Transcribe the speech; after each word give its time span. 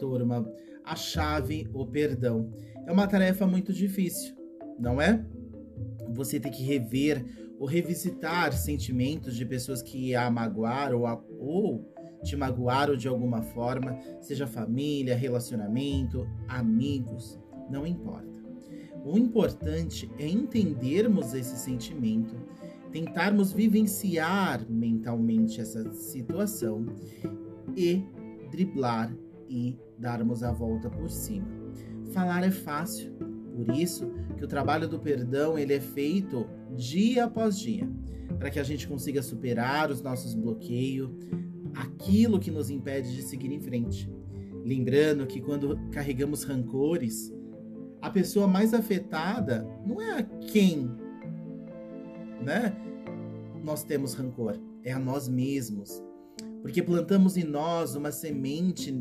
turma, 0.00 0.50
a 0.84 0.96
chave, 0.96 1.68
o 1.72 1.86
perdão. 1.86 2.50
É 2.86 2.90
uma 2.90 3.06
tarefa 3.06 3.46
muito 3.46 3.72
difícil, 3.72 4.34
não 4.78 5.00
é? 5.00 5.24
Você 6.08 6.40
tem 6.40 6.50
que 6.50 6.64
rever 6.64 7.24
ou 7.58 7.66
revisitar 7.66 8.52
sentimentos 8.52 9.36
de 9.36 9.44
pessoas 9.44 9.82
que 9.82 10.16
a 10.16 10.30
magoaram 10.30 11.02
ou, 11.02 11.24
ou 11.38 11.94
te 12.24 12.34
magoaram 12.34 12.96
de 12.96 13.06
alguma 13.06 13.42
forma, 13.42 13.98
seja 14.20 14.46
família, 14.46 15.14
relacionamento, 15.14 16.26
amigos, 16.48 17.38
não 17.70 17.86
importa. 17.86 18.28
O 19.04 19.16
importante 19.16 20.10
é 20.18 20.26
entendermos 20.26 21.32
esse 21.32 21.56
sentimento, 21.56 22.34
tentarmos 22.90 23.52
vivenciar 23.52 24.66
mentalmente 24.68 25.60
essa 25.60 25.90
situação 25.92 26.86
e 27.76 28.04
driblar 28.50 29.14
e 29.50 29.76
darmos 29.98 30.44
a 30.44 30.52
volta 30.52 30.88
por 30.88 31.10
cima. 31.10 31.48
Falar 32.12 32.44
é 32.44 32.50
fácil, 32.50 33.12
por 33.54 33.74
isso 33.74 34.10
que 34.38 34.44
o 34.44 34.48
trabalho 34.48 34.88
do 34.88 34.98
perdão 34.98 35.58
ele 35.58 35.74
é 35.74 35.80
feito 35.80 36.46
dia 36.74 37.24
após 37.24 37.58
dia, 37.58 37.90
para 38.38 38.48
que 38.48 38.60
a 38.60 38.62
gente 38.62 38.86
consiga 38.86 39.22
superar 39.22 39.90
os 39.90 40.00
nossos 40.00 40.34
bloqueios, 40.34 41.10
aquilo 41.74 42.38
que 42.38 42.50
nos 42.50 42.70
impede 42.70 43.14
de 43.14 43.22
seguir 43.22 43.52
em 43.52 43.60
frente. 43.60 44.10
Lembrando 44.64 45.26
que 45.26 45.40
quando 45.40 45.78
carregamos 45.90 46.44
rancores, 46.44 47.34
a 48.00 48.08
pessoa 48.08 48.46
mais 48.46 48.72
afetada 48.72 49.66
não 49.84 50.00
é 50.00 50.20
a 50.20 50.22
quem, 50.22 50.90
né? 52.42 52.74
Nós 53.62 53.82
temos 53.82 54.14
rancor, 54.14 54.58
é 54.82 54.92
a 54.92 54.98
nós 54.98 55.28
mesmos. 55.28 56.02
Porque 56.62 56.82
plantamos 56.82 57.36
em 57.36 57.44
nós 57.44 57.94
uma 57.94 58.10
semente 58.10 58.92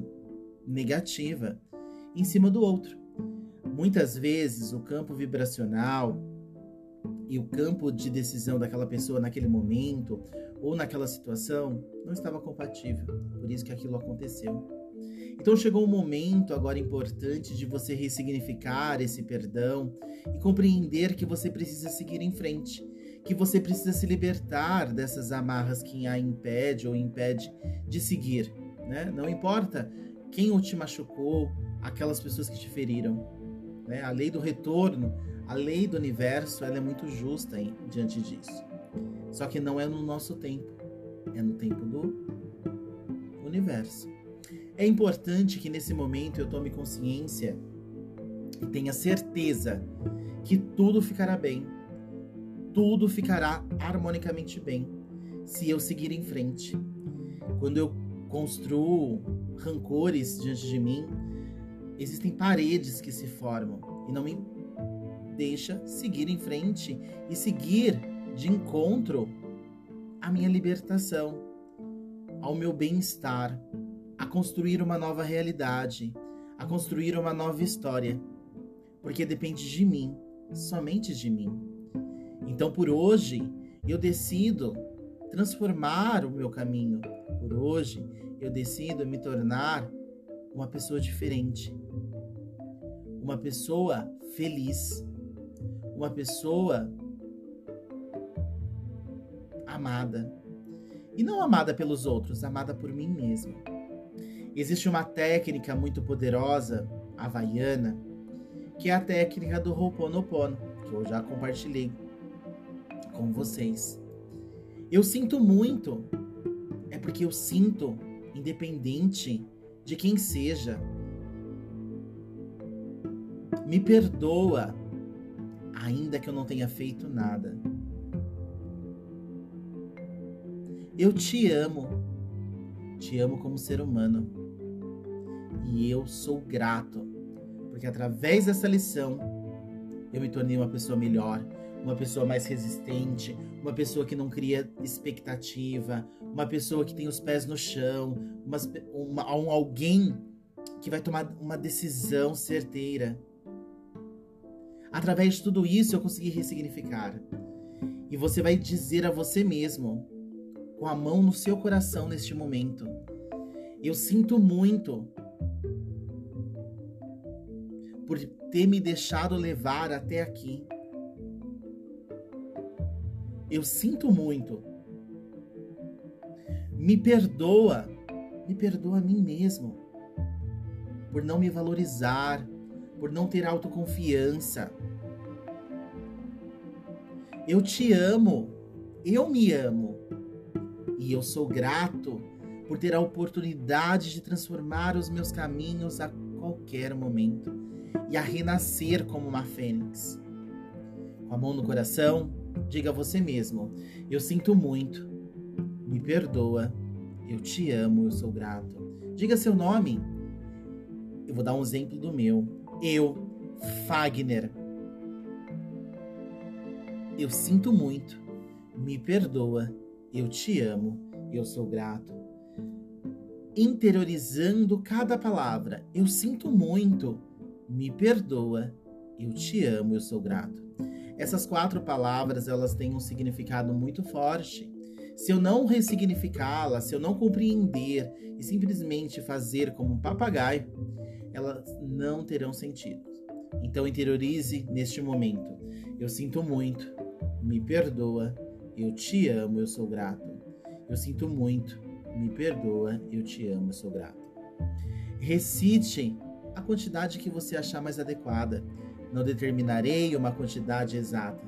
negativa 0.70 1.60
em 2.16 2.24
cima 2.24 2.50
do 2.50 2.62
outro. 2.62 2.98
Muitas 3.66 4.18
vezes 4.18 4.72
o 4.72 4.80
campo 4.80 5.14
vibracional 5.14 6.18
e 7.28 7.40
o 7.40 7.46
campo 7.46 7.92
de 7.92 8.10
decisão 8.10 8.60
daquela 8.60 8.86
pessoa 8.86 9.20
naquele 9.20 9.48
momento 9.48 10.22
ou 10.62 10.76
naquela 10.76 11.08
situação 11.08 11.84
não 12.06 12.14
estava 12.14 12.40
compatível. 12.40 13.06
Por 13.40 13.50
isso 13.50 13.66
que 13.66 13.72
aquilo 13.72 13.96
aconteceu. 13.96 14.68
Então 15.40 15.56
chegou 15.56 15.84
um 15.84 15.88
momento 15.88 16.54
agora 16.54 16.78
importante 16.78 17.56
de 17.56 17.66
você 17.66 17.94
ressignificar 17.94 19.02
esse 19.02 19.24
perdão 19.24 19.96
e 20.36 20.40
compreender 20.40 21.16
que 21.16 21.26
você 21.26 21.50
precisa 21.50 21.90
seguir 21.90 22.22
em 22.22 22.32
frente, 22.32 22.86
que 23.24 23.34
você 23.34 23.62
precisa 23.62 23.94
se 23.94 24.06
libertar 24.06 24.94
dessas 24.94 25.32
amarras 25.32 25.82
que 25.82 26.06
a 26.06 26.20
impede 26.20 26.88
ou 26.88 26.96
impede 26.96 27.50
de 27.88 28.02
seguir, 28.02 28.54
né? 28.90 29.06
Não 29.16 29.30
importa 29.30 29.90
quem 30.32 30.58
te 30.60 30.76
machucou, 30.76 31.52
aquelas 31.82 32.20
pessoas 32.20 32.50
que 32.50 32.60
te 32.60 32.70
feriram, 32.70 33.28
né? 33.88 34.02
A 34.04 34.12
lei 34.12 34.30
do 34.30 34.40
retorno, 34.40 35.14
a 35.48 35.54
lei 35.54 35.88
do 35.88 35.98
universo, 35.98 36.64
ela 36.64 36.78
é 36.78 36.80
muito 36.80 37.08
justa 37.08 37.60
hein, 37.60 37.74
diante 37.90 38.22
disso. 38.22 38.64
Só 39.32 39.48
que 39.48 39.60
não 39.60 39.80
é 39.80 39.86
no 39.88 40.02
nosso 40.02 40.36
tempo, 40.36 40.72
é 41.34 41.42
no 41.42 41.54
tempo 41.54 41.86
do 41.86 42.26
universo. 43.46 44.08
É 44.78 44.86
importante 44.86 45.60
que 45.60 45.70
nesse 45.70 45.94
momento 45.94 46.40
eu 46.40 46.48
tome 46.48 46.70
consciência 46.70 47.58
e 48.62 48.66
tenha 48.68 48.94
certeza 48.94 49.84
que 50.44 50.58
tudo 50.58 51.02
ficará 51.02 51.36
bem. 51.36 51.66
Tudo 52.74 53.10
ficará 53.10 53.64
harmonicamente 53.80 54.60
bem 54.60 54.88
se 55.46 55.70
eu 55.70 55.80
seguir 55.80 56.12
em 56.12 56.24
frente. 56.24 56.78
Quando 57.60 57.78
eu 57.78 57.92
construo 58.30 59.22
rancores 59.58 60.40
diante 60.40 60.68
de 60.68 60.80
mim, 60.80 61.06
existem 61.98 62.32
paredes 62.32 63.02
que 63.02 63.12
se 63.12 63.28
formam 63.28 64.06
e 64.08 64.12
não 64.12 64.24
me 64.24 64.38
deixa 65.36 65.86
seguir 65.86 66.30
em 66.30 66.38
frente 66.38 66.98
e 67.30 67.36
seguir 67.36 68.00
de 68.36 68.50
encontro 68.50 69.28
à 70.22 70.32
minha 70.32 70.48
libertação, 70.48 71.42
ao 72.42 72.56
meu 72.56 72.72
bem-estar, 72.72 73.60
a 74.18 74.26
construir 74.26 74.82
uma 74.82 74.98
nova 74.98 75.24
realidade, 75.24 76.14
a 76.58 76.66
construir 76.66 77.18
uma 77.18 77.34
nova 77.34 77.64
história, 77.64 78.20
porque 79.02 79.26
depende 79.26 79.70
de 79.70 79.86
mim, 79.86 80.16
somente 80.54 81.16
de 81.16 81.30
mim. 81.30 81.58
Então, 82.48 82.72
por 82.72 82.90
hoje, 82.90 83.42
eu 83.88 83.98
decido 83.98 84.74
transformar 85.32 86.26
o 86.26 86.32
meu 86.32 86.50
caminho. 86.50 87.02
Por 87.40 87.54
hoje, 87.54 88.04
eu 88.40 88.50
decido 88.50 89.06
me 89.06 89.18
tornar 89.18 89.90
uma 90.54 90.68
pessoa 90.68 91.00
diferente, 91.00 91.76
uma 93.22 93.38
pessoa 93.38 94.12
feliz, 94.36 95.06
uma 95.96 96.10
pessoa 96.10 96.92
amada. 99.66 100.32
E 101.16 101.24
não 101.24 101.42
amada 101.42 101.74
pelos 101.74 102.06
outros, 102.06 102.44
amada 102.44 102.74
por 102.74 102.92
mim 102.92 103.08
mesma. 103.08 103.56
Existe 104.56 104.90
uma 104.90 105.04
técnica 105.04 105.76
muito 105.76 106.02
poderosa, 106.02 106.90
havaiana, 107.18 107.98
que 108.78 108.90
é 108.90 108.94
a 108.94 109.02
técnica 109.02 109.60
do 109.60 109.74
Ho'oponopono, 109.74 110.58
que 110.88 110.94
eu 110.94 111.06
já 111.06 111.22
compartilhei 111.22 111.92
com 113.14 113.32
vocês. 113.32 114.02
Eu 114.92 115.04
sinto 115.04 115.40
muito, 115.40 116.04
é 116.90 116.98
porque 116.98 117.24
eu 117.24 117.32
sinto, 117.32 117.98
independente 118.34 119.46
de 119.86 119.96
quem 119.96 120.18
seja. 120.18 120.80
Me 123.68 123.80
perdoa, 123.80 124.74
ainda 125.74 126.20
que 126.20 126.28
eu 126.28 126.34
não 126.34 126.44
tenha 126.44 126.68
feito 126.68 127.08
nada. 127.08 127.56
Eu 130.98 131.14
te 131.14 131.52
amo. 131.52 131.88
Te 133.00 133.20
amo 133.20 133.38
como 133.38 133.58
ser 133.58 133.80
humano. 133.80 134.28
E 135.66 135.90
eu 135.90 136.06
sou 136.08 136.42
grato, 136.42 137.00
porque 137.70 137.86
através 137.86 138.46
dessa 138.46 138.68
lição 138.68 139.20
eu 140.12 140.20
me 140.20 140.30
tornei 140.30 140.58
uma 140.58 140.68
pessoa 140.68 140.98
melhor, 140.98 141.46
uma 141.84 141.96
pessoa 141.96 142.26
mais 142.26 142.46
resistente, 142.46 143.38
uma 143.62 143.74
pessoa 143.74 144.06
que 144.06 144.16
não 144.16 144.30
cria 144.30 144.70
expectativa, 144.84 146.08
uma 146.22 146.46
pessoa 146.46 146.86
que 146.86 146.94
tem 146.94 147.08
os 147.08 147.20
pés 147.20 147.46
no 147.46 147.58
chão, 147.58 148.18
uma, 148.46 148.58
uma, 148.94 149.36
um 149.36 149.50
alguém 149.50 150.16
que 150.82 150.90
vai 150.90 151.02
tomar 151.02 151.36
uma 151.40 151.58
decisão 151.58 152.36
certeira. 152.36 153.20
Através 154.92 155.36
de 155.36 155.44
tudo 155.44 155.66
isso 155.66 155.96
eu 155.96 156.02
consegui 156.02 156.30
ressignificar. 156.30 157.20
E 158.10 158.18
você 158.18 158.42
vai 158.42 158.58
dizer 158.58 159.06
a 159.06 159.12
você 159.12 159.44
mesmo 159.44 160.08
com 160.80 160.88
a 160.88 160.96
mão 160.96 161.22
no 161.22 161.34
seu 161.34 161.58
coração 161.58 162.08
neste 162.08 162.34
momento. 162.34 162.88
Eu 163.82 163.94
sinto 163.94 164.40
muito 164.40 165.08
por 168.08 168.18
ter 168.50 168.66
me 168.66 168.80
deixado 168.80 169.36
levar 169.36 169.92
até 169.92 170.22
aqui. 170.22 170.66
Eu 173.50 173.64
sinto 173.64 174.12
muito. 174.12 174.62
Me 176.72 176.96
perdoa, 176.96 177.90
me 178.48 178.56
perdoa 178.56 179.00
a 179.00 179.02
mim 179.02 179.22
mesmo 179.22 179.90
por 181.12 181.24
não 181.24 181.40
me 181.40 181.50
valorizar, 181.50 182.46
por 183.00 183.12
não 183.12 183.28
ter 183.28 183.46
autoconfiança. 183.46 184.72
Eu 187.48 187.62
te 187.62 187.92
amo, 187.94 188.50
eu 189.04 189.28
me 189.30 189.52
amo 189.52 189.98
e 191.00 191.12
eu 191.12 191.22
sou 191.22 191.48
grato 191.48 192.22
por 192.68 192.78
ter 192.78 192.94
a 192.94 193.00
oportunidade 193.00 194.14
de 194.14 194.22
transformar 194.22 194.96
os 194.96 195.10
meus 195.10 195.32
caminhos 195.32 196.00
a 196.00 196.12
qualquer 196.38 196.94
momento 196.94 197.52
e 198.10 198.16
a 198.16 198.22
renascer 198.22 199.06
como 199.06 199.28
uma 199.28 199.44
fênix. 199.44 200.20
Com 201.28 201.34
a 201.34 201.38
mão 201.38 201.54
no 201.54 201.64
coração, 201.64 202.30
diga 202.68 202.90
a 202.90 202.94
você 202.94 203.22
mesmo: 203.22 203.74
Eu 204.10 204.20
sinto 204.20 204.56
muito, 204.56 205.08
me 205.86 206.00
perdoa, 206.00 206.74
eu 207.28 207.40
te 207.40 207.72
amo, 207.72 208.06
eu 208.06 208.12
sou 208.12 208.32
grato. 208.32 208.80
Diga 209.16 209.38
seu 209.38 209.56
nome. 209.56 210.00
Eu 211.28 211.36
vou 211.36 211.44
dar 211.44 211.54
um 211.54 211.62
exemplo 211.62 211.98
do 211.98 212.12
meu. 212.12 212.48
Eu, 212.82 213.16
Fagner. 213.86 214.52
Eu 217.18 217.30
sinto 217.30 217.74
muito, 217.74 218.18
me 218.78 218.98
perdoa, 218.98 219.76
eu 220.14 220.30
te 220.30 220.62
amo, 220.62 220.98
eu 221.34 221.44
sou 221.44 221.66
grato. 221.66 222.14
Interiorizando 223.56 224.80
cada 224.80 225.18
palavra, 225.18 225.86
eu 225.94 226.08
sinto 226.08 226.50
muito, 226.50 227.20
me 227.68 227.92
perdoa, 227.92 228.74
eu 229.20 229.34
te 229.34 229.66
amo, 229.66 229.96
eu 229.96 230.00
sou 230.00 230.22
grato. 230.22 230.69
Essas 231.20 231.46
quatro 231.46 231.82
palavras, 231.82 232.48
elas 232.48 232.74
têm 232.74 232.96
um 232.96 233.00
significado 233.00 233.74
muito 233.74 234.02
forte. 234.02 234.72
Se 235.18 235.34
eu 235.34 235.42
não 235.42 235.66
ressignificá-la, 235.66 236.80
se 236.80 236.96
eu 236.96 237.00
não 237.00 237.14
compreender 237.14 238.10
e 238.40 238.44
simplesmente 238.44 239.22
fazer 239.22 239.74
como 239.74 239.96
um 239.96 240.00
papagaio, 240.00 240.72
elas 241.34 241.66
não 241.82 242.24
terão 242.24 242.54
sentido. 242.54 243.02
Então 243.62 243.86
interiorize 243.86 244.66
neste 244.72 245.02
momento. 245.02 245.60
Eu 246.00 246.08
sinto 246.08 246.42
muito, 246.42 246.90
me 247.44 247.60
perdoa, 247.60 248.34
eu 248.78 248.96
te 248.96 249.28
amo, 249.28 249.60
eu 249.60 249.68
sou 249.68 249.86
grato. 249.88 250.40
Eu 250.88 250.96
sinto 250.96 251.28
muito, 251.28 251.82
me 252.16 252.30
perdoa, 252.30 253.02
eu 253.12 253.22
te 253.22 253.46
amo, 253.48 253.70
eu 253.70 253.74
sou 253.74 253.92
grato. 253.92 254.18
Recite 255.20 256.18
a 256.56 256.62
quantidade 256.62 257.20
que 257.20 257.30
você 257.30 257.58
achar 257.58 257.82
mais 257.82 258.00
adequada. 258.00 258.64
Não 259.12 259.24
determinarei 259.24 260.16
uma 260.16 260.32
quantidade 260.32 260.98
exata, 260.98 261.42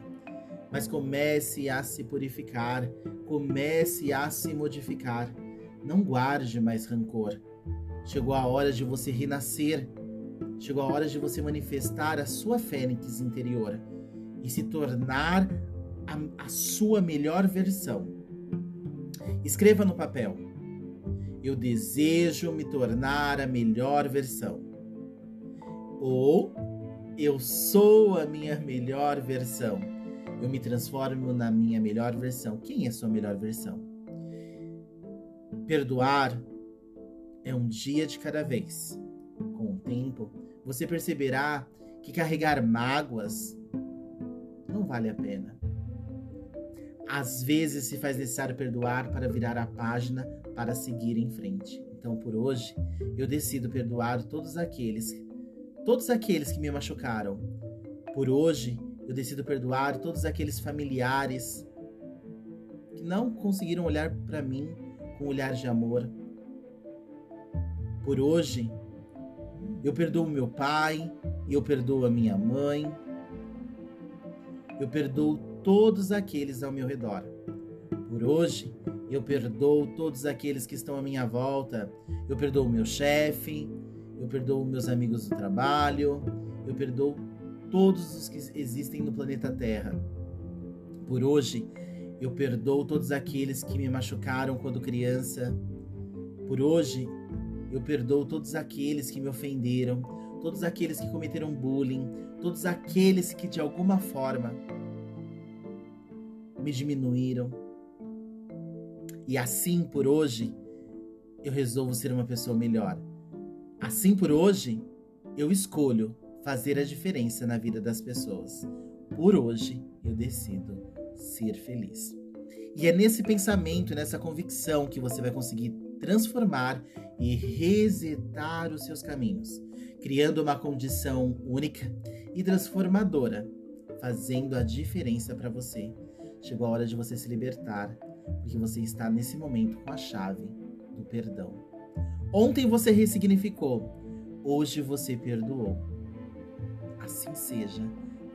mas 0.71 0.87
comece 0.87 1.69
a 1.69 1.83
se 1.83 2.03
purificar, 2.03 2.89
comece 3.25 4.11
a 4.11 4.29
se 4.29 4.53
modificar. 4.53 5.31
Não 5.83 6.01
guarde 6.01 6.59
mais 6.59 6.85
rancor. 6.85 7.39
Chegou 8.05 8.33
a 8.33 8.45
hora 8.45 8.71
de 8.71 8.83
você 8.83 9.11
renascer. 9.11 9.87
Chegou 10.59 10.83
a 10.83 10.87
hora 10.87 11.07
de 11.07 11.19
você 11.19 11.41
manifestar 11.41 12.19
a 12.19 12.25
sua 12.25 12.57
fênix 12.57 13.19
interior 13.19 13.79
e 14.43 14.49
se 14.49 14.63
tornar 14.63 15.47
a, 16.07 16.43
a 16.43 16.49
sua 16.49 17.01
melhor 17.01 17.47
versão. 17.47 18.07
Escreva 19.43 19.83
no 19.83 19.95
papel: 19.95 20.35
Eu 21.43 21.55
desejo 21.55 22.51
me 22.51 22.63
tornar 22.63 23.41
a 23.41 23.47
melhor 23.47 24.07
versão. 24.07 24.61
Ou 25.99 26.53
Eu 27.17 27.39
sou 27.39 28.17
a 28.17 28.25
minha 28.25 28.59
melhor 28.59 29.19
versão. 29.19 29.79
Eu 30.41 30.49
me 30.49 30.59
transformo 30.59 31.33
na 31.33 31.51
minha 31.51 31.79
melhor 31.79 32.15
versão. 32.15 32.57
Quem 32.57 32.87
é 32.87 32.91
sua 32.91 33.09
melhor 33.09 33.37
versão? 33.37 33.79
Perdoar 35.67 36.41
é 37.43 37.53
um 37.53 37.67
dia 37.67 38.07
de 38.07 38.17
cada 38.17 38.43
vez. 38.43 38.99
Com 39.37 39.73
o 39.73 39.79
tempo, 39.79 40.31
você 40.65 40.87
perceberá 40.87 41.67
que 42.01 42.11
carregar 42.11 42.65
mágoas 42.65 43.57
não 44.67 44.85
vale 44.85 45.09
a 45.09 45.13
pena. 45.13 45.55
Às 47.07 47.43
vezes 47.43 47.85
se 47.85 47.97
faz 47.97 48.17
necessário 48.17 48.55
perdoar 48.55 49.11
para 49.11 49.27
virar 49.27 49.57
a 49.57 49.67
página 49.67 50.23
para 50.55 50.73
seguir 50.73 51.17
em 51.17 51.29
frente. 51.29 51.83
Então, 51.99 52.15
por 52.15 52.35
hoje, 52.35 52.73
eu 53.17 53.27
decido 53.27 53.69
perdoar 53.69 54.23
todos 54.23 54.57
aqueles, 54.57 55.13
todos 55.85 56.09
aqueles 56.09 56.51
que 56.51 56.59
me 56.59 56.69
machucaram. 56.69 57.39
Por 58.13 58.29
hoje, 58.29 58.79
eu 59.07 59.13
decido 59.13 59.43
perdoar 59.43 59.99
todos 59.99 60.25
aqueles 60.25 60.59
familiares 60.59 61.67
que 62.93 63.01
não 63.01 63.33
conseguiram 63.33 63.85
olhar 63.85 64.13
para 64.25 64.41
mim 64.41 64.69
com 65.17 65.25
um 65.25 65.27
olhar 65.27 65.53
de 65.53 65.67
amor. 65.67 66.09
Por 68.03 68.19
hoje, 68.19 68.71
eu 69.83 69.93
perdoo 69.93 70.27
meu 70.27 70.47
pai, 70.47 71.11
eu 71.49 71.61
perdoo 71.61 72.05
a 72.05 72.09
minha 72.09 72.37
mãe, 72.37 72.91
eu 74.79 74.87
perdoo 74.87 75.37
todos 75.63 76.11
aqueles 76.11 76.63
ao 76.63 76.71
meu 76.71 76.87
redor. 76.87 77.23
Por 78.09 78.23
hoje, 78.23 78.75
eu 79.09 79.21
perdoo 79.21 79.87
todos 79.95 80.25
aqueles 80.25 80.65
que 80.65 80.75
estão 80.75 80.95
à 80.95 81.01
minha 81.01 81.25
volta. 81.25 81.91
Eu 82.27 82.35
perdoo 82.35 82.67
meu 82.67 82.85
chefe, 82.85 83.69
eu 84.21 84.27
perdoo 84.27 84.63
meus 84.63 84.87
amigos 84.87 85.27
do 85.27 85.35
trabalho, 85.35 86.21
eu 86.67 86.75
perdoo 86.75 87.15
todos 87.71 88.15
os 88.15 88.29
que 88.29 88.37
existem 88.53 89.01
no 89.01 89.11
planeta 89.11 89.51
Terra. 89.51 89.99
Por 91.07 91.23
hoje, 91.23 91.67
eu 92.21 92.29
perdoo 92.29 92.85
todos 92.85 93.11
aqueles 93.11 93.63
que 93.63 93.75
me 93.79 93.89
machucaram 93.89 94.59
quando 94.59 94.79
criança. 94.79 95.57
Por 96.47 96.61
hoje, 96.61 97.09
eu 97.71 97.81
perdoo 97.81 98.23
todos 98.23 98.53
aqueles 98.53 99.09
que 99.09 99.19
me 99.19 99.27
ofenderam, 99.27 100.03
todos 100.39 100.63
aqueles 100.63 100.99
que 100.99 101.09
cometeram 101.09 101.51
bullying, 101.51 102.07
todos 102.39 102.63
aqueles 102.63 103.33
que 103.33 103.47
de 103.47 103.59
alguma 103.59 103.97
forma 103.97 104.53
me 106.61 106.71
diminuíram. 106.71 107.49
E 109.27 109.35
assim 109.35 109.83
por 109.83 110.05
hoje, 110.05 110.53
eu 111.43 111.51
resolvo 111.51 111.95
ser 111.95 112.11
uma 112.11 112.23
pessoa 112.23 112.55
melhor. 112.55 112.99
Assim 113.81 114.15
por 114.15 114.31
hoje, 114.31 114.81
eu 115.35 115.51
escolho 115.51 116.15
fazer 116.43 116.79
a 116.79 116.83
diferença 116.83 117.45
na 117.45 117.57
vida 117.57 117.81
das 117.81 117.99
pessoas. 117.99 118.65
Por 119.15 119.35
hoje, 119.35 119.83
eu 120.03 120.15
decido 120.15 120.81
ser 121.15 121.55
feliz. 121.55 122.15
E 122.75 122.87
é 122.87 122.93
nesse 122.93 123.21
pensamento, 123.21 123.93
nessa 123.93 124.17
convicção 124.17 124.87
que 124.87 124.99
você 124.99 125.21
vai 125.21 125.31
conseguir 125.31 125.71
transformar 125.99 126.81
e 127.19 127.35
resetar 127.35 128.71
os 128.71 128.85
seus 128.85 129.03
caminhos, 129.03 129.61
criando 130.01 130.41
uma 130.41 130.57
condição 130.57 131.37
única 131.45 131.91
e 132.33 132.43
transformadora, 132.43 133.45
fazendo 133.99 134.55
a 134.55 134.63
diferença 134.63 135.35
para 135.35 135.49
você 135.49 135.93
Chegou 136.41 136.65
a 136.65 136.71
hora 136.71 136.85
de 136.87 136.95
você 136.95 137.15
se 137.15 137.29
libertar, 137.29 137.95
porque 138.41 138.57
você 138.57 138.81
está 138.81 139.09
nesse 139.09 139.37
momento 139.37 139.77
com 139.77 139.91
a 139.91 139.97
chave 139.97 140.43
do 140.95 141.05
perdão. 141.05 141.70
Ontem 142.33 142.65
você 142.65 142.91
ressignificou, 142.91 143.91
hoje 144.41 144.81
você 144.81 145.17
perdoou. 145.17 145.77
Assim 146.97 147.35
seja, 147.35 147.83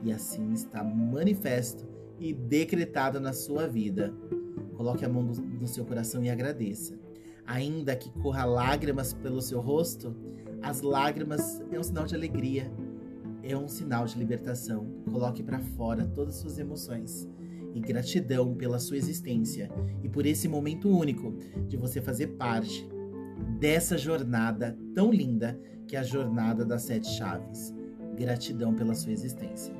e 0.03 0.13
assim 0.13 0.53
está 0.53 0.85
manifesto 0.85 1.87
e 2.21 2.35
decretado 2.35 3.19
na 3.19 3.33
sua 3.33 3.67
vida. 3.67 4.13
Coloque 4.77 5.03
a 5.03 5.09
mão 5.09 5.23
no 5.23 5.67
seu 5.67 5.83
coração 5.87 6.23
e 6.23 6.29
agradeça. 6.29 6.99
Ainda 7.47 7.97
que 7.97 8.11
corra 8.11 8.45
lágrimas 8.45 9.15
pelo 9.15 9.41
seu 9.41 9.61
rosto, 9.61 10.15
as 10.61 10.83
lágrimas 10.83 11.63
é 11.73 11.81
um 11.81 11.83
sinal 11.83 12.05
de 12.05 12.15
alegria, 12.15 12.71
é 13.43 13.57
um 13.57 13.67
sinal 13.67 14.05
de 14.05 14.19
libertação. 14.19 14.87
Coloque 15.11 15.43
para 15.43 15.59
fora 15.59 16.05
todas 16.05 16.35
as 16.35 16.41
suas 16.43 16.59
emoções 16.59 17.27
e 17.75 17.81
gratidão 17.81 18.55
pela 18.55 18.79
sua 18.79 18.99
existência 18.99 19.71
e 20.03 20.09
por 20.09 20.27
esse 20.27 20.49
momento 20.49 20.87
único 20.87 21.33
de 21.67 21.79
você 21.79 22.03
fazer 22.03 22.27
parte 22.37 22.87
dessa 23.59 23.97
jornada 23.97 24.77
tão 24.95 25.11
linda 25.11 25.59
que 25.87 25.97
é 25.97 26.01
a 26.01 26.03
jornada 26.03 26.65
das 26.65 26.83
sete 26.83 27.09
chaves. 27.09 27.75
Gratidão 28.17 28.75
pela 28.75 28.95
sua 28.95 29.13
existência. 29.13 29.75